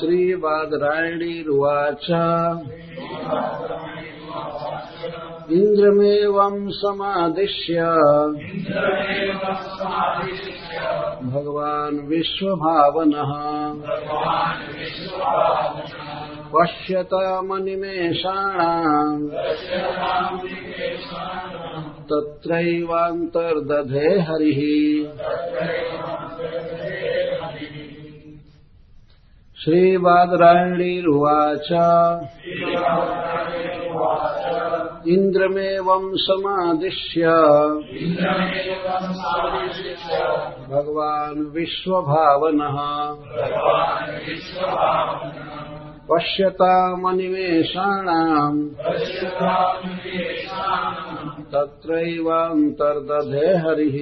श्रीवादरायणीरुवाच। 0.00 2.06
इन्द्रमेवं 5.50 6.70
समादिश्य। 6.70 7.74
भगवान् 11.30 12.08
विश्वभावनः। 12.08 13.32
पश्यतामनिमेषाणाम् 16.54 19.28
तत्रैवान्तर्दधे 22.12 24.20
हरिः। 24.20 24.60
श्रीवादरायणीरुवाच। 29.64 31.68
इन्द्रमेवं 35.08 36.16
समादिश्य। 36.16 37.26
भगवान् 40.74 41.54
विश्वभावनः। 41.54 42.78
पश्यतामनिमेषाणाम्। 46.10 48.68
तत्रैवान्तर्दधे 51.52 53.46
हरिः 53.46 53.98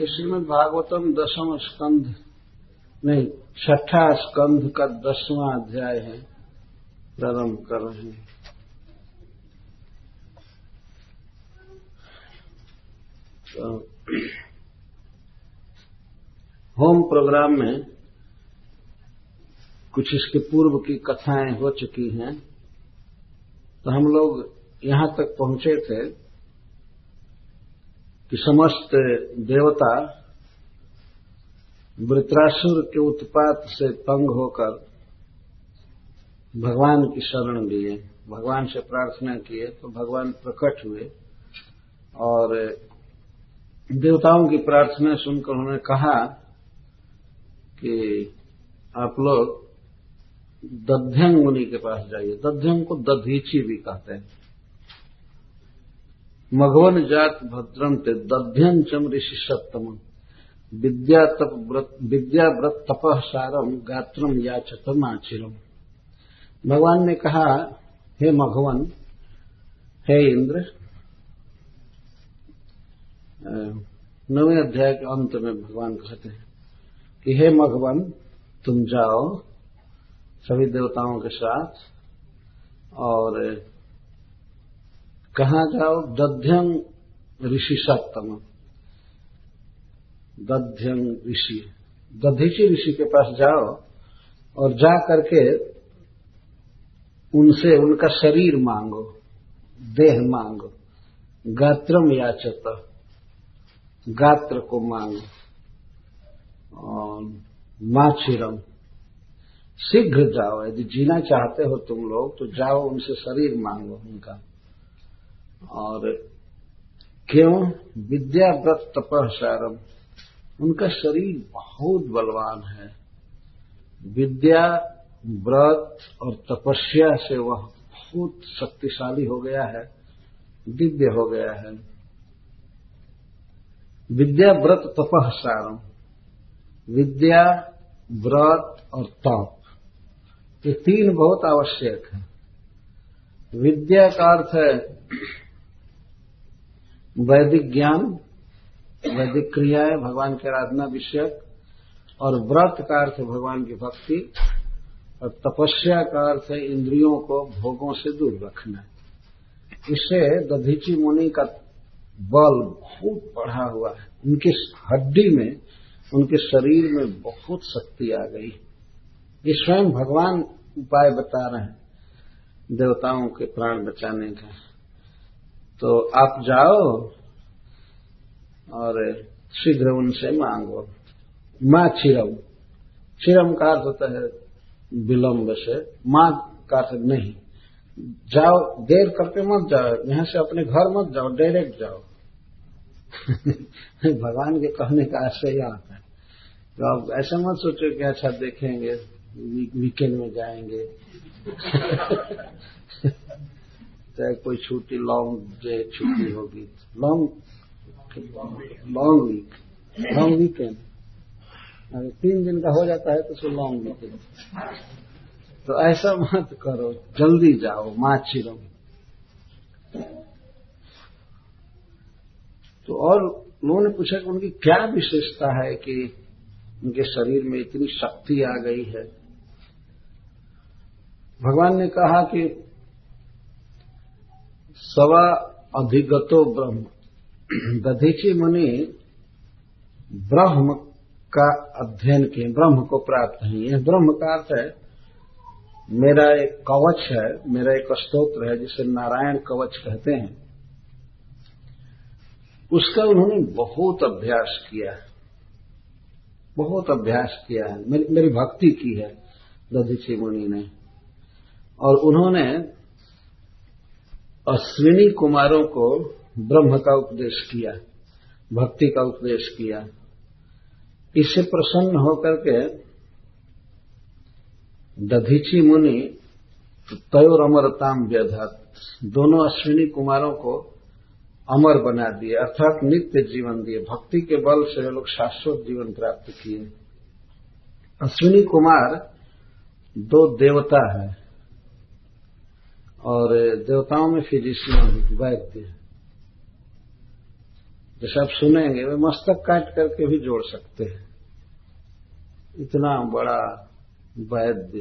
ये 0.00 0.06
श्रीमद 0.06 0.42
भागवतम 0.42 1.14
दसम 1.14 1.56
स्कंध 1.56 2.14
नहीं, 3.06 3.26
छठा 3.56 4.14
स्कंध 4.14 4.70
का 4.70 4.86
दसवां 4.86 5.60
अध्याय 5.60 5.98
है। 5.98 6.20
प्रारंभ 7.18 7.58
कर 7.58 7.80
रहे 7.80 8.10
हैं। 8.10 8.28
तो 13.56 13.78
होम 16.78 17.02
प्रोग्राम 17.02 17.52
में 17.58 17.86
कुछ 19.92 20.14
इसके 20.14 20.38
पूर्व 20.38 20.78
की 20.78 20.94
कथाएँ 20.94 21.58
हो 21.58 21.70
चुकी 21.70 22.08
हैं। 22.08 22.40
तो 23.84 23.90
हम 23.90 24.02
लोग 24.02 24.54
यहाँ 24.84 25.08
तक 25.08 25.36
पहुँचे 25.38 25.76
थे 25.76 26.10
कि 28.30 28.36
समस्त 28.36 28.88
देवता 29.38 30.22
वृत्रासुर 32.00 32.82
के 32.82 33.00
उत्पात 33.00 33.62
से 33.66 33.88
तंग 33.88 34.30
होकर 34.30 34.86
भगवान 36.56 37.04
की 37.04 37.20
शरण 37.20 37.66
लिए। 37.68 37.96
भगवान 38.28 38.66
से 38.66 38.80
प्रार्थना 38.80 39.36
किए 39.36 39.66
तो 39.66 39.88
भगवान 39.88 40.32
प्रकट 40.32 40.86
हुए 40.86 41.10
और 42.16 42.56
देवताओं 43.92 44.48
की 44.48 44.56
प्रार्थना 44.56 45.14
सुनकर 45.14 45.52
उन्होंने 45.52 45.78
कहा 45.78 46.24
कि 47.80 47.94
आप 48.96 49.16
लोग 49.20 49.66
दध्यंग 50.64 51.44
मुनि 51.44 51.64
के 51.64 51.76
पास 51.76 52.06
जाइए। 52.06 52.36
दध्यंग 52.36 52.84
को 52.86 52.96
दधीची 52.96 53.62
भी 53.62 53.76
कहते 53.76 54.14
हैं। 54.14 54.28
मघवन 56.54 57.04
जात 57.04 57.38
भद्रम 57.44 57.96
ते 57.96 58.14
दध्यन 58.14 58.82
चम 58.82 59.08
ऋषि 59.08 59.36
सप्तम। 59.36 59.98
विद्या 60.82 61.20
व्रत 61.68 61.96
विद्या 62.02 62.48
व्रत 62.50 62.84
तपह 62.88 63.20
सारम 63.20 63.70
गात्रम 63.88 64.32
आचिरम। 65.04 65.52
भगवान 66.64 67.04
ने 67.06 67.14
कहा, 67.14 67.44
हे 68.20 68.30
मघवन, 68.32 68.84
हे 70.06 70.18
इंद्र 70.30 70.64
नवे 74.28 74.56
अध्याय 74.60 74.92
के 74.94 75.06
अंत 75.06 75.34
में 75.34 75.52
भगवान 75.62 75.94
कहते 75.96 76.28
हैं 76.28 76.44
कि 77.26 77.34
हे 77.34 77.48
मघवन, 77.50 78.00
तुम 78.64 78.82
जाओ 78.84 79.20
सभी 80.44 80.66
देवताओं 80.66 81.18
के 81.20 81.28
साथ 81.28 81.70
और 83.02 83.38
कहा 85.36 85.62
जाओ? 85.70 86.02
दध्यम 86.16 86.66
ऋषि 87.46 87.76
सप्तम 87.80 88.36
दध्यम 90.40 91.10
ऋषि। 91.30 91.70
दधीची 92.16 92.68
ऋषि 92.72 92.92
के 92.92 93.04
पास 93.04 93.36
जाओ 93.38 93.82
और 94.58 94.72
जा 94.72 94.98
करके 94.98 95.56
उनसे 97.38 97.76
उनका 97.76 98.08
शरीर 98.08 98.56
मांगो, 98.56 99.16
देह 99.82 100.20
मांगो 100.20 100.72
गात्रम 101.46 102.12
याचत, 102.12 102.62
गात्र 104.08 104.60
को 104.60 104.80
मांगो। 104.80 105.20
और 106.76 107.22
माछिरम 107.82 108.58
शीघ्र 109.78 110.30
जाओ। 110.30 110.66
यदि 110.66 110.84
जीना 110.84 111.20
चाहते 111.20 111.64
हो 111.64 111.76
तुम 111.76 111.98
लोग 111.98 112.38
तो 112.38 112.46
जाओ 112.46 112.90
उनसे 112.90 113.14
शरीर 113.14 113.58
मांगो 113.58 113.94
उनका। 113.94 114.40
और 115.70 116.28
क्यों? 117.28 117.70
विद्या 117.98 118.48
व्रत 118.48 118.92
तपह 118.98 119.26
सारम। 119.26 119.76
उनका 120.60 120.88
शरीर 120.88 121.50
बहुत 121.52 122.06
बलवान 122.06 122.62
है। 122.62 122.94
विद्या, 124.06 124.66
व्रत 125.26 125.98
और 126.22 126.34
तपस्या 126.34 127.16
से 127.16 127.38
वह 127.38 127.60
बहुत 127.60 128.40
शक्तिशाली 128.60 129.24
हो 129.24 129.40
गया 129.40 129.64
है, 129.64 129.94
दिव्य 130.68 131.06
हो 131.06 131.28
गया 131.28 131.52
है। 131.52 131.96
विद्या, 134.12 134.52
व्रत 134.52 134.82
तपह 134.86 135.28
सारम 135.28 135.78
विद्या, 136.94 137.72
व्रत 138.12 138.88
और 138.94 139.04
तप, 139.04 139.56
ये 140.66 140.72
तीन 140.72 141.14
बहुत 141.14 141.44
आवश्यक 141.44 142.14
है। 142.14 142.26
विद्या 143.54 144.08
का 144.08 144.36
अर्थ 144.36 144.54
है 144.54 144.96
वैदिक 147.18 147.72
ज्ञान 147.72 148.18
वैदिक 149.04 149.54
क्रियाएँ 149.54 149.96
भगवान 149.96 150.34
की 150.34 150.48
आराधना 150.48 150.84
विषयक, 150.84 151.38
और 152.20 152.40
व्रत 152.40 152.76
का 152.80 153.02
अर्थ 153.02 153.20
भगवान 153.20 153.64
की 153.64 153.74
भक्ति, 153.74 154.32
और 155.22 155.28
तपस्या 155.28 156.02
का 156.02 156.30
अर्थ 156.30 156.50
है 156.50 156.64
इंद्रियों 156.66 157.18
को 157.18 157.46
भोगों 157.46 157.92
से 157.92 158.12
दूर 158.12 158.40
रखना। 158.42 158.84
इससे 159.90 160.20
दधीची 160.44 160.96
मुनि 160.96 161.28
का 161.28 161.42
बल 162.20 162.62
बहुत 162.64 163.32
बढ़ा 163.36 163.64
हुआ 163.64 163.90
है। 163.90 164.06
उनकी 164.26 164.50
हड्डी 164.92 165.36
में, 165.36 165.56
उनके 166.14 166.36
शरीर 166.36 166.92
में 166.92 167.22
बहुत 167.22 167.64
शक्ति 167.64 168.10
आ 168.10 168.26
गई। 168.26 168.60
ये 169.46 169.54
स्वयं 169.54 169.90
भगवान 169.90 170.40
उपाय 170.78 171.10
बता 171.10 171.48
रहे 171.48 171.62
हैं, 171.62 171.76
देवताओं 172.72 173.28
के 173.28 173.44
प्राण 173.44 173.84
बचाने 173.84 174.30
का। 174.30 174.48
तो 175.80 176.08
आप 176.08 176.42
जाओ 176.42 177.10
और 178.72 179.22
शीघ्र 179.52 179.88
उनसे 179.88 180.30
मांगो। 180.30 180.88
माँ 181.62 181.88
चिरम 181.88 182.34
चिरम 183.20 183.54
का 183.54 183.70
अर्थ 183.70 183.84
होता 183.84 184.12
है 184.12 184.46
विलंब 184.94 185.54
से। 185.58 185.94
माँ 186.06 186.64
का 186.70 186.76
अर्थ 186.76 187.00
नहीं। 187.00 187.34
जाओ, 188.28 188.82
देर 188.82 189.08
करके 189.08 189.42
मत 189.42 189.70
जाओ। 189.70 190.10
यहाँ 190.10 190.24
से 190.24 190.38
अपने 190.38 190.64
घर 190.64 190.88
मत 190.96 191.14
जाओ 191.14 191.28
डायरेक्ट 191.28 191.80
जाओ। 191.80 192.02
भगवान 194.12 194.60
के 194.60 194.66
कहने 194.66 195.04
का 195.04 195.26
आशय 195.26 195.60
आता 195.60 195.94
है। 195.94 196.00
तो 196.76 196.86
आप 196.86 197.18
ऐसा 197.20 197.38
मत 197.38 197.56
सोचो 197.58 197.98
कि 197.98 198.04
अच्छा 198.04 198.30
देखेंगे 198.30 198.94
वीकेंड 199.80 200.18
में 200.18 200.30
जाएँगे। 200.30 200.86
चाहे 204.16 204.34
कोई 204.34 204.56
छुट्टी 204.56 204.96
लॉन्ग 204.96 205.38
डे 205.38 205.84
छुट्टी 205.84 206.32
होगी। 206.32 206.68
Long 206.98 207.28
long 208.20 209.22
week 209.28 209.48
long 210.18 210.38
weekend 210.38 210.76
अगर 211.94 212.08
तीन 212.22 212.44
दिन 212.44 212.60
का 212.60 212.70
हो 212.70 212.84
जाता 212.86 213.12
है 213.12 213.22
तो 213.22 213.34
उसको 213.34 213.48
लॉन्ग 213.48 213.82
देते 213.82 214.06
तो 215.66 215.80
ऐसा 215.82 216.14
मत 216.14 216.48
करो, 216.62 216.92
जल्दी 217.18 217.52
जाओ 217.52 217.94
माँ 217.94 218.16
छिरो 218.26 218.58
तो 222.88 222.96
और 223.08 223.22
लोगों 223.64 223.82
ने 223.82 223.90
पूछा 223.96 224.18
कि 224.18 224.30
उनकी 224.30 224.50
क्या 224.62 224.84
विशेषता 224.84 225.48
है 225.56 225.74
कि 225.74 225.96
उनके 226.84 227.04
शरीर 227.04 227.42
में 227.42 227.58
इतनी 227.60 227.86
शक्ति 227.86 228.42
आ 228.42 228.52
गई 228.64 228.82
है? 228.84 229.04
भगवान 231.40 231.76
ने 231.76 231.88
कहा 231.88 232.22
कि 232.22 232.42
सवा 234.76 235.24
अधिगतो 235.76 236.44
ब्रह्म। 236.54 236.84
दधीची 237.54 238.32
मुनि 238.32 238.98
ब्रह्म 240.12 240.74
का 241.32 241.72
अध्ययन 241.76 242.24
किए 242.24 242.52
ब्रह्म 242.52 242.84
को 242.84 242.98
प्राप्त 242.98 243.44
है। 243.44 243.56
यह 243.56 243.78
ब्रह्म 243.78 244.12
का 244.12 244.34
अर्थ 244.34 244.46
है 244.58 244.74
मेरा 245.90 246.42
एक 246.42 246.52
कवच 246.52 247.08
है 247.12 247.52
मेरा 247.52 247.72
एक 247.72 247.84
स्त्रोत्र 247.92 248.50
है 248.50 248.58
जिसे 248.58 248.84
नारायण 248.84 249.38
कवच 249.38 249.76
कहते 249.76 250.12
हैं। 250.12 250.46
उसका 252.72 253.04
उन्होंने 253.04 253.52
बहुत 253.52 254.02
अभ्यास 254.02 254.68
किया 254.70 254.92
है। 254.92 254.98
बहुत 256.56 256.90
अभ्यास 256.90 257.44
किया 257.48 257.72
है। 257.72 257.90
मेरी, 257.90 258.04
मेरी 258.10 258.28
भक्ति 258.28 258.70
की 258.70 258.94
है 258.94 259.08
दधीची 259.72 260.16
मुनि 260.16 260.46
ने। 260.48 260.70
और 261.80 261.96
उन्होंने 261.96 262.52
अश्विनी 264.52 265.10
कुमारों 265.10 265.64
को 265.64 266.14
ब्रह्म 266.38 266.78
का 266.78 266.96
उपदेश 266.96 267.48
किया, 267.52 267.72
भक्ति 268.52 268.86
का 268.86 269.02
उपदेश 269.02 269.48
किया। 269.58 269.86
इससे 271.16 271.42
प्रसन्न 271.42 271.96
होकर 271.96 272.36
के 272.36 272.86
दधीची 275.06 275.60
मुनि 275.60 276.18
तयोर 276.92 277.40
अमरताम 277.40 278.08
व्यधत, 278.08 278.62
दोनों 279.04 279.50
अश्विनी 279.50 279.86
कुमारों 279.86 280.32
को 280.32 280.58
अमर 281.48 281.82
बना 281.82 282.10
दिए, 282.10 282.34
अर्थात 282.34 282.80
नित्य 282.84 283.22
जीवन 283.22 283.62
दिए। 283.62 283.78
भक्ति 283.78 284.20
के 284.20 284.36
बल 284.36 284.64
से 284.64 284.82
वे 284.82 284.90
लोग 284.90 285.08
शाश्वत 285.08 285.64
जीवन 285.66 285.92
प्राप्त 285.92 286.30
किए। 286.30 286.72
अश्विनी 288.02 288.42
कुमार 288.42 289.12
दो 289.98 290.36
देवता 290.36 290.80
है 290.92 291.16
और 293.04 293.36
देवताओं 293.56 294.08
में 294.08 294.22
फिजिशियन 294.22 295.16
वैद्य 295.16 295.85
जैसे 298.02 298.20
आप 298.20 298.28
सुनेंगे, 298.30 298.84
वे 298.84 298.96
मस्तक 298.96 299.42
काट 299.46 299.74
करके 299.76 300.06
भी 300.06 300.18
जोड़ 300.18 300.42
सकते 300.44 300.84
हैं। 300.84 301.08
इतना 302.58 303.00
बड़ा 303.00 303.70
वैद्य। 304.18 304.78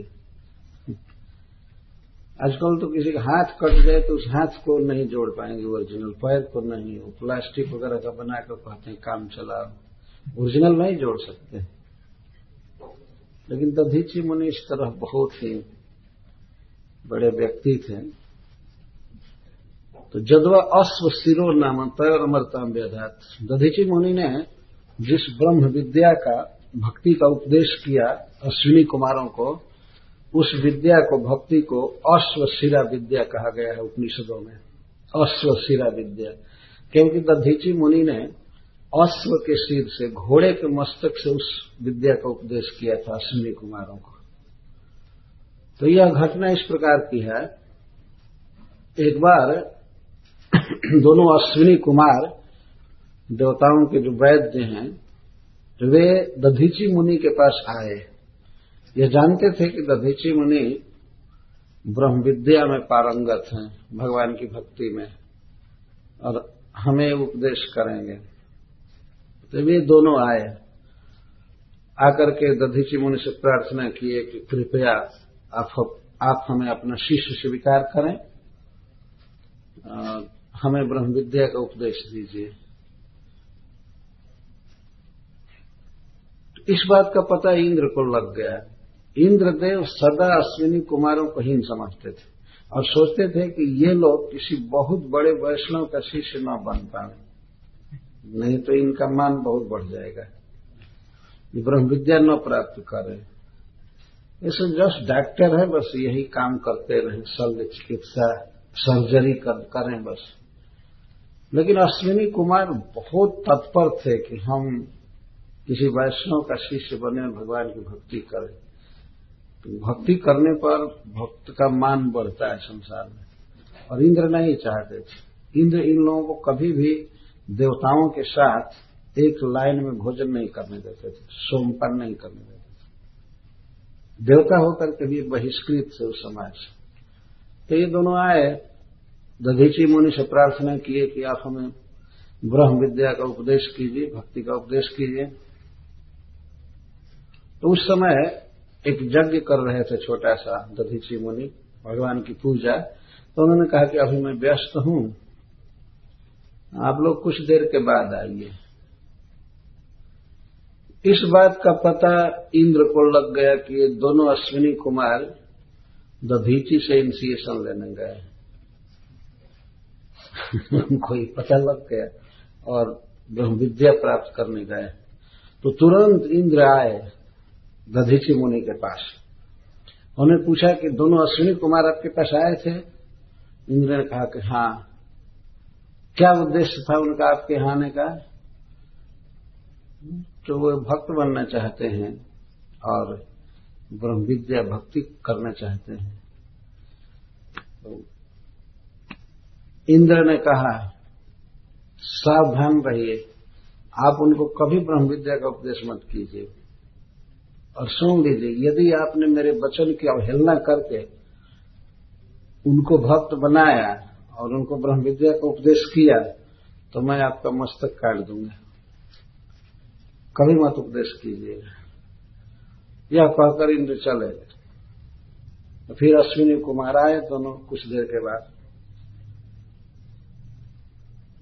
आजकल 2.44 2.78
तो 2.82 2.88
किसी 2.88 3.12
का 3.12 3.22
हाथ 3.22 3.46
कट 3.46 3.86
जाए 3.86 4.02
तो 4.02 4.16
उस 4.16 4.26
हाथ 4.28 4.48
को 4.48 4.80
नहीं 4.80 5.08
जोड़ 5.08 5.30
पाएँगे 5.30 5.64
ओरिजिनल 5.64 6.12
पैर 6.12 6.42
को 6.42 6.62
नहीं, 6.62 7.00
वो 7.00 7.12
प्लास्टिक 7.12 7.74
वगैरह 7.74 7.98
का 7.98 8.12
बनाकर 8.12 8.56
कहते 8.56 8.90
हैं, 8.90 9.00
काम 9.00 9.28
चला। 9.28 9.78
ओरिजिनल 10.40 10.72
नहीं 10.72 10.98
जोड़ 10.98 11.22
सकते। 11.22 11.58
लेकिन 13.50 13.72
दधीची 13.72 14.22
मुनि 14.22 14.48
इस 14.48 14.66
तरह 14.70 14.90
बहुत 14.90 15.34
ही 15.34 15.66
बड़े 17.08 17.30
व्यक्ति 17.30 17.86
थे। 17.90 18.25
तो 20.14 20.20
जदवा 20.20 20.60
अश्व 20.60 21.10
सिरो 21.10 21.54
नाम 21.54 21.90
तय 21.90 22.18
अमरताम 22.24 22.72
व्यधात। 22.72 23.20
दधीची 23.44 23.86
मुनि 23.86 24.14
ने 24.14 24.46
जिस 25.02 25.22
ब्रह्म 25.22 25.66
विद्या 25.66 26.14
का, 26.14 26.60
भक्ति 26.78 27.14
का 27.14 27.28
उपदेश 27.28 27.84
किया 27.86 28.08
अश्विनी 28.44 28.84
कुमारों 28.84 29.26
को, 29.26 29.62
उस 30.36 30.62
विद्या 30.64 31.00
को, 31.00 31.18
भक्ति 31.18 31.62
को 31.62 31.88
अश्वशिरा 31.88 32.82
विद्या 32.82 33.24
कहा 33.24 33.50
गया 33.50 33.74
है 33.74 33.80
उपनिषदों 33.80 34.42
में। 34.42 34.54
अश्वशिरा 35.26 35.88
विद्या। 35.88 36.32
क्योंकि 36.92 37.20
दधीची 37.20 37.74
मुनि 37.74 38.04
ने 38.04 38.28
अश्व 39.02 39.30
के 39.30 39.56
सिर 39.56 39.86
से, 39.88 40.12
घोड़े 40.12 40.54
के 40.54 40.68
मस्तक 40.68 41.14
से 41.18 41.30
उस 41.30 41.72
विद्या 41.84 42.14
का 42.14 42.30
उपदेश 42.30 42.78
किया 42.80 42.96
था 42.96 43.14
अश्विनी 43.14 43.54
कुमारों 43.54 43.98
को। 43.98 44.12
तो 45.80 45.88
यह 45.88 46.10
घटना 46.10 46.52
इस 46.52 46.62
प्रकार 46.62 46.98
की 46.98 47.20
है। 47.20 47.66
एक 49.08 49.18
बार 49.18 49.75
दोनों 51.02 51.40
अश्विनी 51.40 51.78
कुमार 51.78 52.42
देवताओं 53.32 53.86
के 53.86 54.00
जो 54.02 54.12
वैद्य 54.12 54.60
हैं, 54.60 55.02
वे 55.84 56.36
दधीची 56.40 56.94
मुनि 56.94 57.18
के 57.18 57.30
पास 57.30 57.64
आए। 57.70 58.08
ये 58.98 59.08
जानते 59.08 59.52
थे 59.52 59.70
कि 59.70 59.82
दधीची 59.82 60.34
मुनि 60.34 60.84
ब्रह्म 61.88 62.22
विद्या 62.22 62.66
में 62.66 62.80
पारंगत 62.80 63.44
हैं, 63.54 63.98
भगवान 63.98 64.34
की 64.34 64.48
भक्ति 64.48 64.90
में, 64.90 65.08
और 66.24 66.54
हमें 66.78 67.12
उपदेश 67.12 67.74
करेंगे। 67.78 68.16
तो 69.52 69.66
वे 69.66 69.80
दोनों 69.80 70.30
आए। 70.30 70.58
आकर 72.02 72.32
के 72.32 72.56
दधीची 72.56 72.98
मुनि 72.98 73.18
से 73.18 73.30
प्रार्थना 73.30 73.90
किए 73.90 74.24
कि 74.24 74.40
कृपया 74.40 74.92
आप 75.54 76.00
आप 76.22 76.46
हमें 76.50 76.68
अपना 76.68 76.96
शिष्य 76.96 77.36
स्वीकार 77.36 77.80
करें। 77.80 78.18
हमें 80.64 80.88
ब्रह्म 80.88 81.14
विद्या 81.14 81.48
का 81.48 81.60
उपदेश 81.60 81.96
दीजिए। 82.14 82.46
इस 86.70 86.86
बात 86.90 87.12
का 87.14 87.22
पता 87.22 87.52
इंद्र 87.52 87.86
को 87.86 88.18
लग 88.18 88.36
गया। 88.36 88.76
इंद्रदेव 89.18 89.84
सदा 89.86 90.36
अश्विनी 90.38 90.80
कुमारों 90.80 91.28
को 91.28 91.42
हीन 91.42 91.62
समझते 91.62 92.12
थे 92.12 92.36
और 92.74 92.86
सोचते 92.86 93.30
थे 93.30 93.48
कि 93.48 93.86
ये 93.86 93.94
लोग 93.94 94.32
किसी 94.32 94.56
बहुत 94.56 95.06
बड़े 95.06 95.32
वैष्णव 95.32 95.86
का 95.86 96.00
शिष्य 96.00 96.40
न 96.40 96.46
बन 96.46 96.78
पाए। 96.78 97.26
नहीं 98.26 98.58
तो 98.58 98.74
इनका 98.74 99.06
मान 99.06 99.44
बहुत 99.44 99.68
बढ़ 99.68 99.84
जाएगा। 99.84 100.24
ये 101.56 101.62
ब्रह्म 101.62 101.88
विद्या 101.88 102.20
न 102.20 102.38
प्राप्त 102.38 102.82
करे। 102.82 103.36
ऐसे 104.48 104.70
जस्ट 104.70 105.14
डॉक्टर 105.14 105.60
है, 105.60 105.66
बस 105.66 105.92
यही 105.96 106.24
काम 106.24 106.58
करते 106.58 107.10
रहे। 107.10 107.22
शल्य 107.22 107.64
चिकित्सा, 107.64 108.52
सर्जरी 108.76 109.34
करें 109.48 110.04
बस। 110.04 110.45
लेकिन 111.54 111.78
अश्विनी 111.78 112.32
कुमार 112.32 112.66
बहुत 112.72 113.44
तत्पर 113.50 113.90
थे 113.90 114.18
कि 114.18 114.38
हम 114.38 114.88
किसी 115.68 115.88
वैष्णव 115.88 116.42
का 116.42 116.56
शिष्य 116.56 116.96
बने, 116.96 117.22
भगवान 117.22 117.68
की 117.68 117.80
भक्ति 117.80 118.18
करें। 118.18 118.58
तो 119.64 119.70
भक्ति 119.88 120.16
करने 120.16 120.54
पर 120.54 120.78
भक्त 121.20 121.52
का 121.52 121.70
मान 121.70 122.12
बढ़ता 122.12 122.52
है 122.52 122.58
संसार 122.58 123.08
में। 123.08 123.26
और 123.92 124.04
इंद्र 124.04 124.24
नहीं 124.30 124.56
चाहते 124.56 125.00
थे। 125.00 125.26
इंद्र 125.62 125.80
इन 125.80 125.98
लोगों 125.98 126.24
को 126.24 126.34
कभी 126.34 126.72
भी 126.72 127.08
देवताओं 127.52 128.10
के 128.10 128.24
साथ 128.24 128.70
एक 129.20 129.36
लाइन 129.44 129.76
में 129.76 129.98
भोजन 129.98 130.28
नहीं 130.28 130.48
करने 130.48 130.78
देते 130.78 131.10
थे, 131.10 131.14
सोमपान 131.30 131.98
नहीं 131.98 132.16
करने 132.16 132.36
देते 132.36 132.54
थे। 132.54 132.96
देवता 134.26 134.58
होकर 134.58 134.92
के 134.92 135.08
भी 135.08 135.22
बहिष्कृत 135.22 135.90
थे 136.02 136.06
उस 136.06 136.16
समाज 136.16 136.52
से। 136.52 136.76
तो 137.70 137.76
ये 137.76 137.86
दोनों 137.86 138.18
आए 138.18 138.75
दधीची 139.42 139.86
मुनि 139.86 140.12
से 140.12 140.24
प्रार्थना 140.24 140.78
किए 140.78 141.08
कि 141.08 141.24
आप 141.24 141.42
हमें 141.44 141.70
ब्रह्म 142.46 142.80
विद्या 142.80 143.14
का 143.14 143.24
उपदेश 143.24 143.74
कीजिए, 143.78 144.12
भक्ति 144.16 144.42
का 144.42 144.54
उपदेश 144.54 144.88
कीजिए। 144.98 145.26
तो 147.62 147.72
उस 147.72 147.80
समय 147.80 148.42
एक 148.88 148.98
यज्ञ 149.02 149.40
कर 149.40 149.72
रहे 149.72 149.84
थे 149.84 149.98
छोटा 149.98 150.36
सा 150.36 150.70
दधीची 150.74 151.18
मुनि, 151.18 151.52
भगवान 151.86 152.22
की 152.22 152.34
पूजा। 152.34 152.78
तो 153.36 153.44
उन्होंने 153.44 153.70
कहा 153.70 153.86
कि 153.86 153.98
अभी 153.98 154.22
मैं 154.22 154.34
व्यस्त 154.34 154.78
हूँ। 154.78 155.16
आप 156.82 156.98
लोग 157.02 157.24
कुछ 157.24 157.42
देर 157.42 157.64
के 157.64 157.80
बाद 157.80 158.14
आइए। 158.14 158.52
इस 161.06 161.22
बात 161.26 161.60
का 161.64 161.72
पता 161.72 162.26
इंद्र 162.56 162.84
को 162.84 163.12
लग 163.12 163.36
गया 163.36 163.56
कि 163.56 163.82
ये 163.82 163.88
दोनों 163.88 164.36
अश्विनी 164.36 164.74
कुमार 164.74 165.20
दधीची 166.24 166.80
से 166.80 167.00
इनिशिएशन 167.00 167.66
लेने 167.66 167.96
गए। 167.96 168.35
उनको 170.74 171.14
ही 171.14 171.26
पता 171.26 171.58
लग 171.58 171.88
गया 171.90 172.26
और 172.68 173.04
ब्रह्म 173.32 173.54
विद्या 173.54 173.92
प्राप्त 173.92 174.34
करने 174.36 174.66
गए। 174.66 174.90
तो 175.64 175.72
तुरंत 175.72 176.24
इंद्र 176.24 176.62
आए 176.62 177.12
दधीची 177.90 178.34
मुनि 178.34 178.62
के 178.62 178.74
पास। 178.74 179.02
उन्होंने 180.20 180.46
पूछा 180.46 180.74
कि 180.74 180.90
दोनों 180.90 181.18
अश्विनी 181.18 181.54
कुमार 181.54 181.86
आपके 181.86 182.10
पास 182.10 182.30
आए 182.34 182.54
थे? 182.54 182.84
इंद्र 183.70 183.98
ने 183.98 184.04
कहा 184.04 184.26
कि 184.26 184.40
हाँ। 184.40 184.90
क्या 186.18 186.32
उद्देश्य 186.32 186.84
था 186.90 186.98
उनका 186.98 187.26
आपके 187.26 187.70
आने 187.70 187.90
का? 187.90 188.18
तो 190.48 190.60
वो 190.60 190.72
भक्त 190.72 191.12
बनना 191.12 191.44
चाहते 191.44 191.88
हैं 191.88 192.26
और 192.86 193.26
ब्रह्म 193.94 194.26
विद्या 194.26 194.62
भक्ति 194.62 195.02
करना 195.26 195.52
चाहते 195.52 195.94
हैं। 195.94 196.24
तो 197.84 198.04
इंद्र 199.88 200.24
ने 200.26 200.38
कहा, 200.40 200.74
सावधान 202.02 202.82
रहिए। 202.86 203.16
आप 203.98 204.22
उनको 204.22 204.46
कभी 204.56 204.80
ब्रह्म 204.80 205.10
विद्या 205.10 205.36
का 205.36 205.48
उपदेश 205.48 205.82
मत 205.86 206.02
कीजिए। 206.12 206.48
और 207.78 207.88
सुन 207.90 208.24
लीजिए, 208.24 208.52
यदि 208.62 208.92
आपने 208.94 209.28
मेरे 209.28 209.52
वचन 209.60 209.92
की 209.94 210.08
अवहेलना 210.08 210.56
करके 210.62 211.02
उनको 212.66 212.98
भक्त 213.00 213.36
बनाया 213.40 213.90
और 214.38 214.54
उनको 214.54 214.78
ब्रह्म 214.78 215.04
विद्या 215.04 215.32
का 215.32 215.48
उपदेश 215.48 215.84
किया 215.94 216.20
तो 216.94 217.02
मैं 217.02 217.20
आपका 217.22 217.50
मस्तक 217.54 217.92
काट 217.96 218.18
दूँगा। 218.28 218.56
कभी 220.36 220.56
मत 220.56 220.80
उपदेश 220.80 221.12
कीजिएगा 221.22 221.72
यह 223.12 223.28
कहकर 223.34 223.70
इंद्र 223.70 223.96
चले 223.98 224.30
फिर 225.94 226.16
अश्विनी 226.18 226.60
कुमार 226.62 226.98
आए 226.98 227.20
दोनों 227.22 227.54
कुछ 227.68 227.88
देर 227.88 228.04
के 228.04 228.20
बाद। 228.20 228.52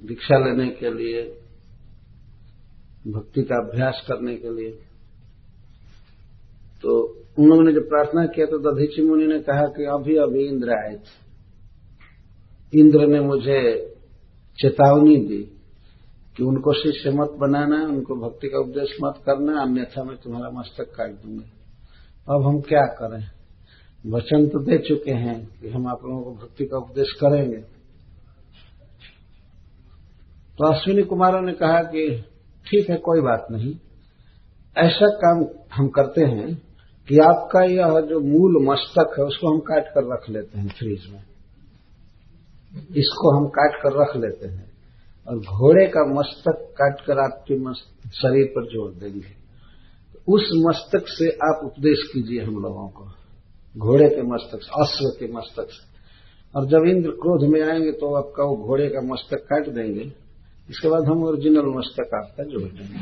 दीक्षा 0.06 0.38
लेने 0.38 0.70
के 0.70 0.94
लिए, 0.94 1.40
भक्ति 3.08 3.44
का 3.44 3.56
अभ्यास 3.56 4.06
करने 4.08 4.36
के 4.36 4.50
लिए। 4.50 4.72
तो 6.82 7.20
उन 7.40 7.50
लोगों 7.50 7.64
ने 7.64 7.74
जब 7.74 7.90
प्रार्थना 7.90 8.26
किया 8.26 8.46
तो 8.46 8.58
दधीची 8.58 9.02
मुनि 9.02 9.28
ने 9.28 9.40
कहा 9.40 9.66
कि 9.66 9.86
अभी 9.86 10.16
अभी 10.16 10.48
इंद्र 10.48 10.70
आए 10.70 10.96
थे। 10.96 11.24
इंद्र 12.80 13.08
ने 13.08 13.20
मुझे 13.20 13.90
चेतावनी 14.60 15.18
दी 15.18 15.44
कि 16.38 16.44
उनको 16.44 16.74
शिष्य 16.74 17.10
मत 17.10 17.30
बनाना, 17.32 17.84
उनको 17.84 18.16
भक्ति 18.16 18.48
का 18.48 18.60
उपदेश 18.60 18.98
मत 19.04 19.14
करना, 19.26 19.62
अन्यथा 19.62 20.04
मैं 20.04 20.18
तुम्हारा 20.18 20.50
मस्तक 20.50 20.84
काट 20.84 21.12
दूँगा। 21.12 21.44
अब 22.36 22.44
हम 22.46 22.62
क्या 22.62 22.82
करें? 22.82 23.24
वचन 24.12 24.48
तो 24.48 24.60
दे 24.60 24.78
चुके 24.78 25.12
हैं 25.12 25.60
कि 25.62 25.70
हम 25.70 25.88
आप 25.88 26.00
लोगों 26.06 26.24
को 26.24 26.32
भक्ति 26.32 26.66
का 26.66 26.78
उपदेश 26.78 27.12
करेंगे। 27.12 27.73
तो 30.58 30.74
अश्विनी 30.74 31.02
कुमारों 31.02 31.42
ने 31.42 31.54
कहा 31.54 31.80
कि 31.80 32.24
ठीक 32.68 32.90
है, 32.90 32.96
कोई 32.98 33.22
बात 33.22 33.48
नहीं। 33.52 33.76
ऐसा 34.78 35.08
काम 35.08 35.46
हम 35.74 35.88
करते 35.88 36.22
हैं 36.22 36.62
कि 37.10 37.18
आपका 37.18 37.64
यह 37.64 38.00
जो 38.00 38.20
मूल 38.20 38.66
मस्तक 38.66 39.16
है, 39.20 39.26
उसको 39.26 39.54
हम 39.54 39.60
काट 39.60 39.86
कर 39.88 40.14
रख 40.14 40.30
लेते 40.30 40.60
हैं 40.60 40.68
फ्रीज 40.68 41.14
में। 41.14 41.24
इसको 42.98 43.38
हम 43.38 43.48
काट 43.48 43.76
कर 43.84 43.92
रख 44.02 44.18
लेते 44.18 44.48
हैं 44.48 44.72
और 45.28 45.38
घोड़े 45.38 45.88
का 45.88 46.14
मस्तक 46.14 46.74
काट 46.82 47.02
कर 47.02 47.20
आपके 47.20 47.74
शरीर 48.10 48.46
पर 48.46 48.66
जोड़ 48.66 48.92
देंगे। 48.92 49.44
उस 50.28 50.50
मस्तक 50.56 51.04
से 51.08 51.30
आप 51.30 51.62
उपदेश 51.64 52.10
कीजिए 52.14 52.42
हम 52.42 52.54
लोगों 52.54 52.88
को। 52.88 53.06
घोड़े 53.78 54.10
के 54.10 54.22
मस्तक 54.22 54.60
से, 54.62 54.82
अश्व 54.82 55.06
के 55.20 55.34
मस्तक 55.34 55.68
से। 55.70 55.94
और 56.56 56.66
जब 56.66 56.84
इंद्र 56.88 57.10
क्रोध 57.10 57.50
में 57.50 57.62
आएँगे 57.62 57.92
तो 57.92 58.16
आपका 58.16 58.44
वो 58.44 58.56
घोड़े 58.56 58.88
का 58.90 59.02
मस्तक 59.02 59.38
काट 59.38 59.70
देंगे। 59.70 60.23
इसके 60.70 60.90
बाद 60.90 61.04
हम 61.04 61.24
ओरिजिनल 61.24 61.66
मस्तक 61.66 62.14
आपका 62.14 62.44
जोड़ 62.44 62.64
देंगे 62.64 62.98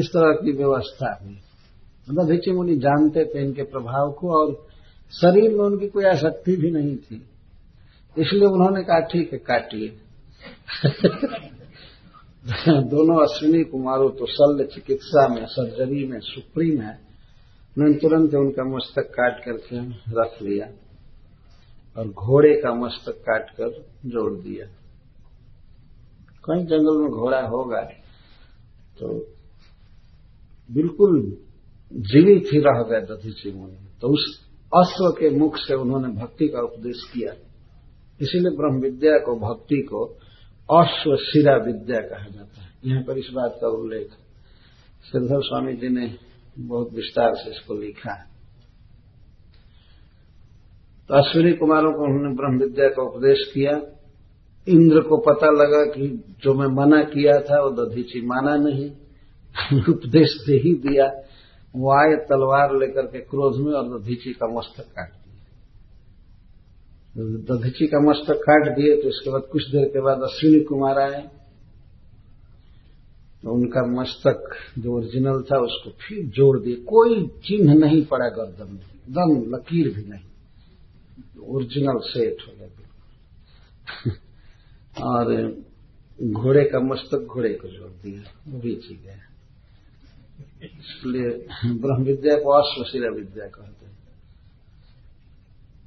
इस 0.00 0.06
तरह 0.06 0.32
की 0.32 0.52
व्यवस्था 0.52 1.18
हुई। 1.22 1.38
मतलब 2.10 2.26
भिक्षु 2.26 2.52
मुनि 2.52 2.76
जानते 2.76 3.24
थे 3.24 3.42
इनके 3.42 3.62
प्रभाव 3.62 4.12
को 4.12 4.30
और 4.32 4.52
शरीर 5.12 5.50
में 5.50 5.64
उनकी 5.64 5.88
कोई 5.88 6.04
आसक्ति 6.04 6.56
भी 6.56 6.70
नहीं 6.70 6.96
थी। 6.96 7.26
इसलिए 8.16 8.48
उन्होंने 8.48 8.82
कहा, 8.82 9.00
ठीक 9.00 9.32
है, 9.32 9.38
काटिए। 9.38 9.88
दोनों 12.82 13.22
अश्विनी 13.22 13.62
कुमारों 13.64 14.10
तो 14.10 14.26
शल्य 14.26 14.64
चिकित्सा 14.64 15.28
में, 15.28 15.46
सर्जरी 15.46 16.04
में, 16.06 16.20
सुप्रीम 16.20 16.80
है। 16.80 16.98
उन्होंने 17.76 17.96
तुरंत 17.96 18.34
उनका 18.34 18.64
मस्तक 18.64 19.10
काट 19.10 19.44
करके 19.44 19.80
रख 20.20 20.42
लिया। 20.42 20.66
और 21.96 22.08
घोड़े 22.08 22.54
का 22.62 22.72
मस्तक 22.76 23.16
काटकर 23.22 23.70
जोड़ 24.06 24.32
दिया। 24.34 24.66
कहीं 26.44 26.64
जंगल 26.66 27.00
में 27.00 27.10
घोड़ा 27.12 27.40
होगा 27.48 27.82
तो 28.98 29.08
बिल्कुल 30.70 31.20
जीवित 31.92 32.52
ही 32.52 32.58
रह 32.60 32.82
गए 32.90 33.00
दधीची 33.06 33.52
मुनि 33.52 33.76
तो 34.02 34.08
उस 34.08 34.24
अश्व 34.72 35.10
के 35.12 35.30
मुख 35.30 35.56
से 35.58 35.74
उन्होंने 35.76 36.08
भक्ति 36.14 36.48
का 36.48 36.60
उपदेश 36.62 37.02
किया। 37.12 37.32
इसीलिए 38.20 38.56
ब्रह्म 38.56 38.80
विद्या 38.80 39.16
को 39.18 39.34
भक्ति 39.40 39.80
को 39.84 40.04
अश्व 40.68 41.16
शिरा 41.22 41.56
विद्या 41.64 42.00
कहा 42.08 42.28
जाता 42.28 42.62
है। 42.62 42.68
यहाँ 42.84 43.02
पर 43.02 43.18
इस 43.18 43.30
बात 43.34 43.58
का 43.60 43.68
उल्लेख 43.70 44.10
श्रीधर 45.04 45.40
स्वामी 45.42 45.72
जी 45.76 45.88
ने 45.90 46.06
बहुत 46.58 46.92
विस्तार 46.94 47.34
से 47.34 47.50
इसको 47.50 47.74
लिखा 47.74 48.12
है। 48.12 48.29
तो 51.10 51.16
अश्विनी 51.16 51.52
कुमारों 51.52 51.92
को 51.92 52.04
उन्होंने 52.04 52.36
ब्रह्म 52.36 52.58
विद्या 52.58 52.88
का 52.88 53.02
उपदेश 53.02 53.50
किया। 53.54 53.82
इंद्र 54.68 55.00
को 55.00 55.16
पता 55.16 55.46
लगा 55.46 55.84
कि 55.84 56.24
जो 56.42 56.54
मैं 56.54 56.66
मना 56.66 57.02
किया 57.02 57.40
था, 57.40 57.62
वो 57.62 57.70
दधीची 57.70 58.26
माना 58.26 58.56
नहीं। 58.56 58.90
उपदेश 59.88 60.44
दे 60.46 60.56
ही 60.56 60.74
दिया। 60.74 61.06
वो 61.76 61.92
आए 61.92 62.16
तलवार 62.16 62.76
लेकर 62.76 63.02
के 63.02 63.18
क्रोध 63.18 63.60
में 63.60 63.72
और 63.72 63.98
दधीची 63.98 64.32
का 64.32 64.46
मस्तक 64.46 64.82
काट 64.82 65.12
दिया। 65.12 65.54
दधीची 67.56 67.86
का 67.86 68.00
मस्तक 68.00 68.34
काट 68.34 68.76
दिए 68.76 69.02
तो 69.02 69.08
इसके 69.08 69.30
बाद 69.30 69.42
कुछ 69.52 69.62
देर 69.70 69.88
के 69.88 70.00
बाद 70.00 70.22
अश्विनी 70.22 70.60
कुमार 70.60 70.98
आए। 70.98 71.28
तो 73.42 73.50
उनका 73.50 73.86
मस्तक 73.86 74.56
जो 74.78 74.96
ओरिजिनल 74.96 75.42
था, 75.52 75.58
उसको 75.58 75.90
फिर 75.90 76.26
जोड़ 76.26 76.60
दिए। 76.60 76.74
कोई 76.74 77.26
चिन्ह 77.26 77.74
नहीं 77.74 78.04
पड़ा 78.04 78.28
गर्दन 78.28 78.72
में 78.72 78.80
दम, 79.10 79.56
लकीर 79.56 79.94
भी 79.94 80.10
नहीं। 80.10 80.29
ओरिजिनल 81.40 81.98
सेट 81.98 82.36
हो 82.48 82.52
गया 82.56 82.68
और 85.06 85.26
घोड़े 86.22 86.64
का 86.64 86.80
मस्तक 86.80 87.18
घोड़े 87.18 87.54
को 87.54 87.68
जोड़ 87.68 87.90
दिया, 87.90 88.22
वो 88.48 88.58
भी 88.58 88.74
ठीक 88.76 89.04
है 89.04 89.30
इसलिए 90.64 91.30
ब्रह्म 91.74 92.04
विद्या 92.04 92.36
को 92.36 92.50
अश्वशिला 92.50 93.08
विद्या 93.08 93.46
कहते 93.46 93.86
हैं। 93.86 93.96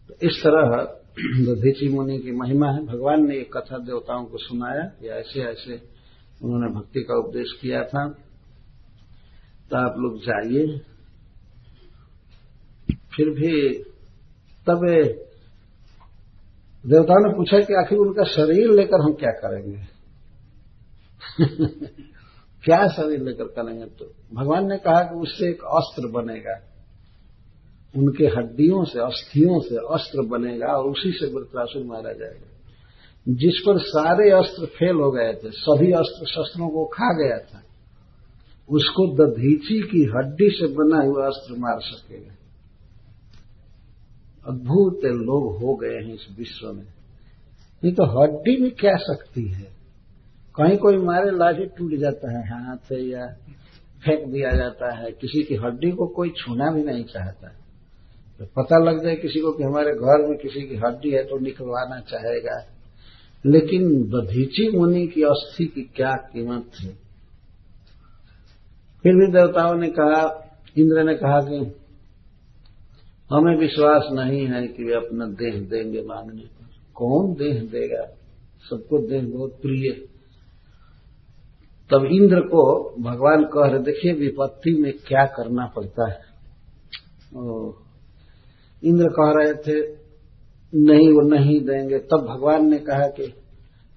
तो 0.07 0.15
इस 0.27 0.41
तरह 0.43 0.99
दधीची 1.45 1.89
मुनि 1.89 2.19
की 2.19 2.31
महिमा 2.31 2.71
है। 2.71 2.85
भगवान 2.85 3.27
ने 3.27 3.37
एक 3.37 3.57
कथा 3.57 3.77
देवताओं 3.77 4.25
को 4.25 4.37
सुनाया 4.37 4.83
कि 4.83 5.07
ऐसे 5.07 5.41
ऐसे 5.41 5.81
उन्होंने 6.43 6.73
भक्ति 6.75 7.01
का 7.01 7.15
उपदेश 7.15 7.51
किया 7.61 7.83
था। 7.83 8.09
तो 9.69 9.77
आप 9.77 9.95
लोग 9.97 10.19
जाइए। 10.19 10.81
फिर 13.15 13.29
भी 13.29 13.83
तब 14.67 14.85
देवताओं 16.85 17.31
ने 17.31 17.37
पूछा 17.37 17.59
कि 17.59 17.73
आखिर 17.73 17.97
उनका 17.97 18.23
शरीर 18.23 18.71
लेकर 18.71 19.01
हम 19.01 19.13
क्या 19.13 19.31
करेंगे? 19.31 19.79
क्या 22.63 22.87
शरीर 22.87 23.19
लेकर 23.19 23.43
करेंगे? 23.43 23.85
तो 23.85 24.11
भगवान 24.33 24.69
ने 24.69 24.77
कहा 24.77 25.03
कि 25.03 25.15
उससे 25.15 25.49
एक 25.49 25.61
अस्त्र 25.61 26.07
बनेगा। 26.07 26.59
उनके 27.97 28.25
हड्डियों 28.25 28.83
से, 28.83 28.99
अस्थियों 28.99 29.61
से 29.61 29.75
अस्त्र 29.75 30.21
बनेगा 30.21 30.67
और 30.67 30.85
उसी 30.85 31.11
से 31.11 31.25
वृत्रासुर 31.25 31.83
मारा 31.83 32.13
जाएगा। 32.13 32.49
जिस 33.27 33.63
पर 33.67 33.79
सारे 33.79 34.31
अस्त्र 34.31 34.65
फेल 34.65 34.95
हो 34.95 35.11
गए 35.11 35.33
थे, 35.33 35.51
सभी 35.51 35.91
अस्त्र 35.91 36.25
शस्त्रों 36.25 36.69
को 36.69 36.85
खा 36.85 37.13
गया 37.13 37.37
था, 37.37 37.63
उसको 38.69 39.07
दधीची 39.07 39.81
की 39.81 40.11
हड्डी 40.17 40.49
से 40.49 40.67
बना 40.67 41.01
हुआ 41.03 41.27
अस्त्र 41.27 41.55
मार 41.57 41.79
सकेगा। 41.79 42.35
अद्भुत 44.47 45.05
लोग 45.05 45.57
हो 45.57 45.75
गए 45.75 45.95
हैं 45.95 46.13
इस 46.13 46.27
विश्व 46.37 46.73
में। 46.73 46.87
ये 47.85 47.91
तो 47.91 48.21
हड्डी 48.21 48.57
में 48.61 48.71
क्या 48.71 48.95
शक्ति 48.95 49.41
है? 49.41 49.67
कहीं 50.55 50.77
कोई 50.77 50.97
मारे, 50.97 51.31
लाठी 51.31 51.65
टूट 51.65 51.93
जाता 51.93 52.31
है, 52.31 52.43
हाथ 52.47 52.77
से 52.77 52.95
या 52.95 53.27
फेंक 54.05 54.29
दिया 54.29 54.49
जाता 54.49 54.95
है। 54.95 55.11
किसी 55.11 55.43
की 55.43 55.55
हड्डी 55.55 55.91
को 55.91 56.07
कोई 56.07 56.29
छूना 56.29 56.71
भी 56.71 56.83
नहीं 56.83 57.03
चाहता। 57.03 57.47
तो 58.39 58.45
पता 58.45 58.77
लग 58.77 59.03
जाए 59.03 59.15
किसी 59.15 59.39
को 59.39 59.51
कि 59.51 59.63
हमारे 59.63 59.91
घर 59.91 60.29
में 60.29 60.37
किसी 60.37 60.61
की 60.61 60.75
हड्डी 60.75 61.11
है 61.11 61.23
तो 61.23 61.39
निकलवाना 61.39 61.99
चाहेगा। 61.99 62.67
लेकिन 63.45 64.03
दधीची 64.03 64.77
मुनि 64.77 65.07
की 65.07 65.21
अस्थि 65.21 65.65
की 65.65 65.81
क्या 65.81 66.11
कीमत 66.11 66.63
थी 66.63 66.87
फिर 69.03 69.13
भी 69.13 69.31
देवताओं 69.31 69.75
ने 69.75 69.87
कहा, 69.87 70.49
इंद्र 70.77 71.03
ने 71.03 71.15
कहा 71.15 71.39
कि 71.39 71.75
हमें 73.33 73.57
विश्वास 73.57 74.03
नहीं 74.11 74.47
है 74.47 74.67
कि 74.67 74.83
वे 74.83 74.93
अपना 74.93 75.25
देह 75.25 75.61
देंगे 75.61 76.01
मांगने 76.01 76.41
पर। 76.41 76.65
कौन 76.95 77.33
देह 77.33 77.61
देगा? 77.61 78.03
सबको 78.69 79.07
देह 79.07 79.21
बहुत 79.21 79.51
प्रिय। 79.61 79.91
है 79.91 80.13
तब 81.91 82.05
इंद्र 82.05 82.39
को 82.39 82.95
भगवान 83.01 83.43
कह 83.43 83.69
रहे 83.69 83.83
देखिए 83.83 84.13
विपत्ति 84.13 84.71
में 84.71 84.93
क्या 84.93 85.25
करना 85.25 85.65
पड़ता 85.65 86.11
है? 86.11 86.19
ओ, 87.35 87.73
इंद्र 88.83 89.07
कह 89.07 89.31
रहे 89.35 89.53
थे 89.53 89.95
नहीं 90.75 91.09
वो 91.09 91.29
नहीं 91.29 91.59
देंगे। 91.59 91.97
तब 91.97 92.27
भगवान 92.29 92.69
ने 92.69 92.77
कहा 92.77 93.07
कि 93.07 93.33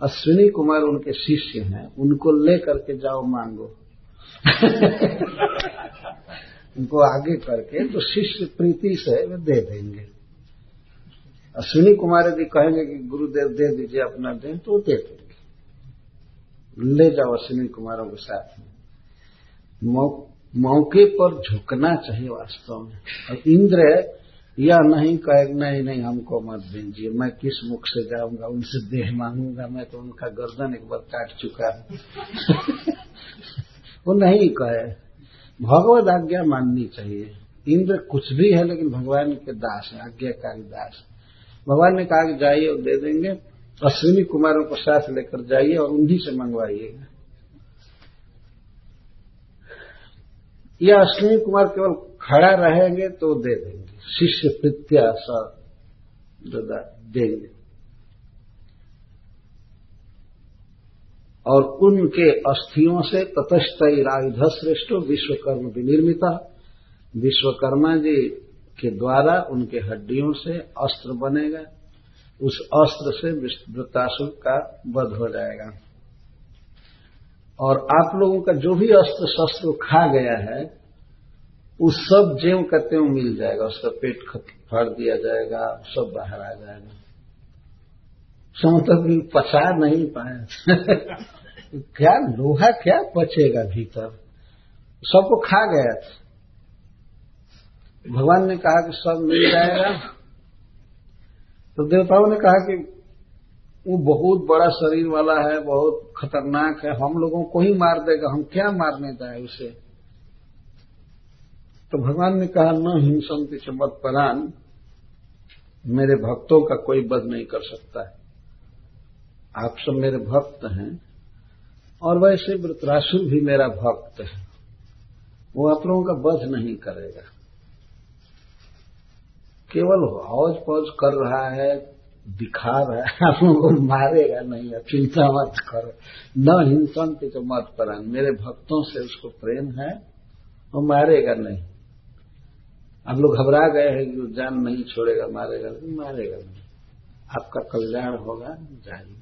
अश्विनी 0.02 0.48
कुमार 0.48 0.80
उनके 0.80 1.12
शिष्य 1.12 1.60
हैं 1.60 1.96
उनको 1.96 2.44
ले 2.44 2.58
करके 2.58 2.98
जाओ 2.98 3.22
मांगो। 3.22 3.76
उनको 6.78 6.98
आगे 6.98 7.36
करके 7.36 7.88
तो 7.88 8.00
शिष्य 8.00 8.44
प्रीति 8.44 8.94
से 8.94 9.26
वे 9.26 9.36
दे 9.36 9.60
देंगे। 9.60 10.08
अश्विनी 11.56 11.96
कुमार 11.96 12.28
यदि 12.28 12.44
कहेंगे 12.44 12.86
कि 12.86 13.08
गुरुदेव 13.08 13.48
दे 13.48 13.76
दीजिए 13.76 14.00
अपना 14.00 14.32
दें 14.32 14.58
तो 14.58 14.78
दे 14.78 14.96
देंगे। 14.96 15.26
ले 16.94 17.10
जाओ 17.10 17.32
अश्विनी 17.32 17.68
कुमारों 17.68 18.04
के 18.04 18.16
साथ। 18.16 18.58
में, 18.58 18.66
मौके 20.56 21.04
पर 21.04 21.40
झुकना 21.40 21.94
चाहिए 21.94 22.28
वास्तव 22.28 22.78
में। 22.78 22.98
और 23.30 23.38
इंद्र 23.46 24.12
यह 24.58 24.78
नहीं 24.78 25.18
कहे, 25.18 25.54
नहीं 25.54 25.82
नहीं, 25.82 26.02
हमको 26.02 26.40
मत 26.40 26.60
दीजिए। 26.60 27.10
मैं 27.10 27.30
किस 27.30 27.60
मुख 27.64 27.86
से 27.86 28.04
जाऊँगा, 28.04 28.46
उनसे 28.46 28.86
देह 28.86 29.12
मांगूँगा, 29.12 29.66
मैं 29.66 29.84
तो 29.84 29.98
उनका 29.98 30.28
गर्दन 30.28 30.74
एक 30.74 30.88
बार 30.88 30.98
काट 30.98 31.38
चुका 31.38 31.68
हूँ। 31.68 31.98
वो 34.06 34.14
नहीं 34.14 34.48
कहे। 34.48 35.05
भगवत 35.60 36.08
आज्ञा 36.08 36.42
माननी 36.44 36.84
चाहिए। 36.86 37.34
इंद्र 37.68 37.96
कुछ 37.96 38.32
भी 38.32 38.50
है, 38.52 38.64
लेकिन 38.64 38.90
भगवान 38.90 39.32
के 39.34 39.52
दास 39.52 39.90
है, 39.94 40.00
आज्ञाकारी 40.00 40.62
दास 40.62 41.02
भगवान 41.68 41.96
ने 41.96 42.04
कहा 42.04 42.32
कि 42.32 42.38
जाइए 42.38 42.66
और 42.66 42.80
दे 42.80 42.96
देंगे, 42.96 43.28
अश्विनी 43.82 44.22
कुमारों 44.22 44.64
को 44.64 44.76
साथ 44.76 45.10
लेकर 45.10 45.44
जाइए 45.44 45.74
और 45.74 45.90
उन्हीं 45.90 46.18
से 46.18 46.36
मंगवाइएगा 46.36 47.06
यह 50.80 50.96
अश्विनी 50.96 51.38
कुमार 51.40 51.66
केवल 51.66 51.94
खड़ा 52.20 52.50
रहेंगे 52.66 53.08
तो 53.08 53.34
दे 53.34 53.54
देंगे, 53.54 53.98
शिष्य 54.18 54.48
प्रत्या 54.48 55.12
देंगे। 57.12 57.55
और 61.46 61.62
उनके 61.62 62.30
अस्थियों 62.30 63.02
से 63.02 63.24
ततस्थ 63.24 63.82
आयुध 64.12 64.50
श्रेष्ठ 64.50 65.08
विश्वकर्म 65.08 65.66
विनिर्मिता। 65.66 66.52
विश्वकर्मा 67.16 67.96
जी 67.96 68.28
के 68.80 68.90
द्वारा 68.90 69.46
उनके 69.50 69.78
हड्डियों 69.78 70.32
से 70.32 70.58
अस्त्र 70.58 71.12
बनेगा। 71.12 71.62
उस 72.42 72.68
अस्त्र 72.74 73.12
से 73.12 73.32
वृत्तासुर 73.72 74.28
का 74.28 74.82
वध 74.86 75.16
हो 75.16 75.28
जाएगा। 75.28 75.80
और 77.60 77.78
आप 77.78 78.10
लोगों 78.16 78.42
का 78.42 78.52
जो 78.52 78.74
भी 78.74 78.88
अस्त्र 78.88 79.26
शस्त्र 79.26 79.72
खा 79.72 80.12
गया 80.12 80.36
है, 80.38 80.86
उस 81.80 81.94
सब 81.94 82.38
ज्यों 82.42 82.62
का 82.62 82.78
त्यों 82.78 83.08
मिल 83.08 83.36
जाएगा। 83.36 83.64
उसका 83.64 83.88
पेट 83.88 84.18
फाड़ 84.70 84.88
दिया 84.88 85.16
जाएगा, 85.16 85.82
सब 85.86 86.12
बाहर 86.14 86.40
आ 86.40 86.52
जाएगा। 86.52 87.05
समतक 88.62 89.30
पचा 89.34 89.70
नहीं 89.70 90.06
पाए। 90.06 90.46
क्या 91.74 92.12
लोहा 92.12 92.70
क्या 92.70 93.02
पचेगा 93.16 93.62
भीतर? 93.62 94.20
सबको 95.02 95.40
खा 95.40 95.66
गया 95.72 96.00
था। 96.00 96.26
भगवान 98.16 98.48
ने 98.48 98.56
कहा 98.56 98.88
कि 98.88 98.92
सब 98.92 99.20
मिल 99.20 99.50
जाएगा। 99.50 99.98
तो 101.76 101.88
देवताओं 101.88 102.26
ने 102.26 102.36
कहा 102.36 102.52
कि 102.52 102.92
वो 103.88 103.98
बहुत 103.98 104.46
बड़ा 104.48 104.68
शरीर 104.68 105.06
वाला 105.06 105.34
है, 105.34 105.60
बहुत 105.60 106.12
खतरनाक 106.16 106.84
है, 106.84 106.90
हम 106.90 107.18
लोगों 107.18 107.44
को 107.44 107.60
ही 107.60 107.72
मार 107.74 107.98
देगा, 107.98 108.32
हम 108.32 108.42
क्या 108.42 108.70
मारने 108.70 109.14
जाए 109.14 109.42
उसे? 109.42 109.68
तो 111.92 111.98
भगवान 112.08 112.38
ने 112.38 112.46
कहा, 112.46 112.72
न 112.72 113.00
हिंसंति 113.02 113.56
चमत 113.56 114.00
परान 114.04 114.52
मेरे 115.86 116.14
भक्तों 116.14 116.62
का 116.62 116.74
कोई 116.74 117.00
वध 117.00 117.22
नहीं 117.24 117.44
कर 117.44 117.60
सकता 117.62 118.00
है। 118.00 118.25
आप 119.56 119.76
सब 119.78 119.92
मेरे 119.92 120.18
भक्त 120.18 120.64
हैं 120.64 121.00
और 122.02 122.18
वैसे 122.18 122.54
वृतरासुर 122.54 123.20
भी 123.20 123.40
मेरा 123.40 123.68
भक्त 123.68 124.20
है। 124.20 124.46
वो 125.56 125.68
आप 125.68 125.86
लोगों 125.86 126.04
का 126.04 126.12
वध 126.12 126.42
नहीं 126.50 126.76
करेगा। 126.76 127.22
केवल 129.72 130.02
हौज 130.26 130.56
पौज 130.56 130.88
कर 131.00 131.14
रहा 131.24 131.48
है, 131.48 131.76
दिखा 132.28 132.78
रहा 132.82 132.96
है, 132.96 133.34
आप 133.34 133.42
लोगों 133.42 133.60
को 133.62 133.82
मारेगा 133.82 134.40
नहीं 134.40 134.70
है 134.70 134.80
चिंता 134.80 135.28
मत 135.32 135.54
करो। 135.68 135.92
न 136.38 136.68
हिंसन 136.68 137.14
के 137.14 137.28
तो 137.28 137.40
मत 137.40 137.74
परान 137.78 138.08
मेरे 138.08 138.32
भक्तों 138.32 138.82
से 138.82 139.00
उसको 139.00 139.28
प्रेम 139.28 139.70
है, 139.80 140.02
वो 140.74 140.80
मारेगा 140.80 141.34
नहीं। 141.34 141.62
आप 143.06 143.18
लोग 143.18 143.36
घबरा 143.36 143.68
गए 143.68 143.88
हैं 143.88 144.14
कि 144.14 144.20
वो 144.20 144.26
जान 144.26 144.62
नहीं 144.62 144.84
छोड़ेगा, 144.84 145.26
मारेगा 145.26 145.68
नहीं 145.68 145.96
मारेगा 145.96 146.36
नहीं। 146.36 146.62
आपका 147.30 147.60
कल्याण 147.60 148.16
होगा 148.16 148.56
जाइए 148.84 149.15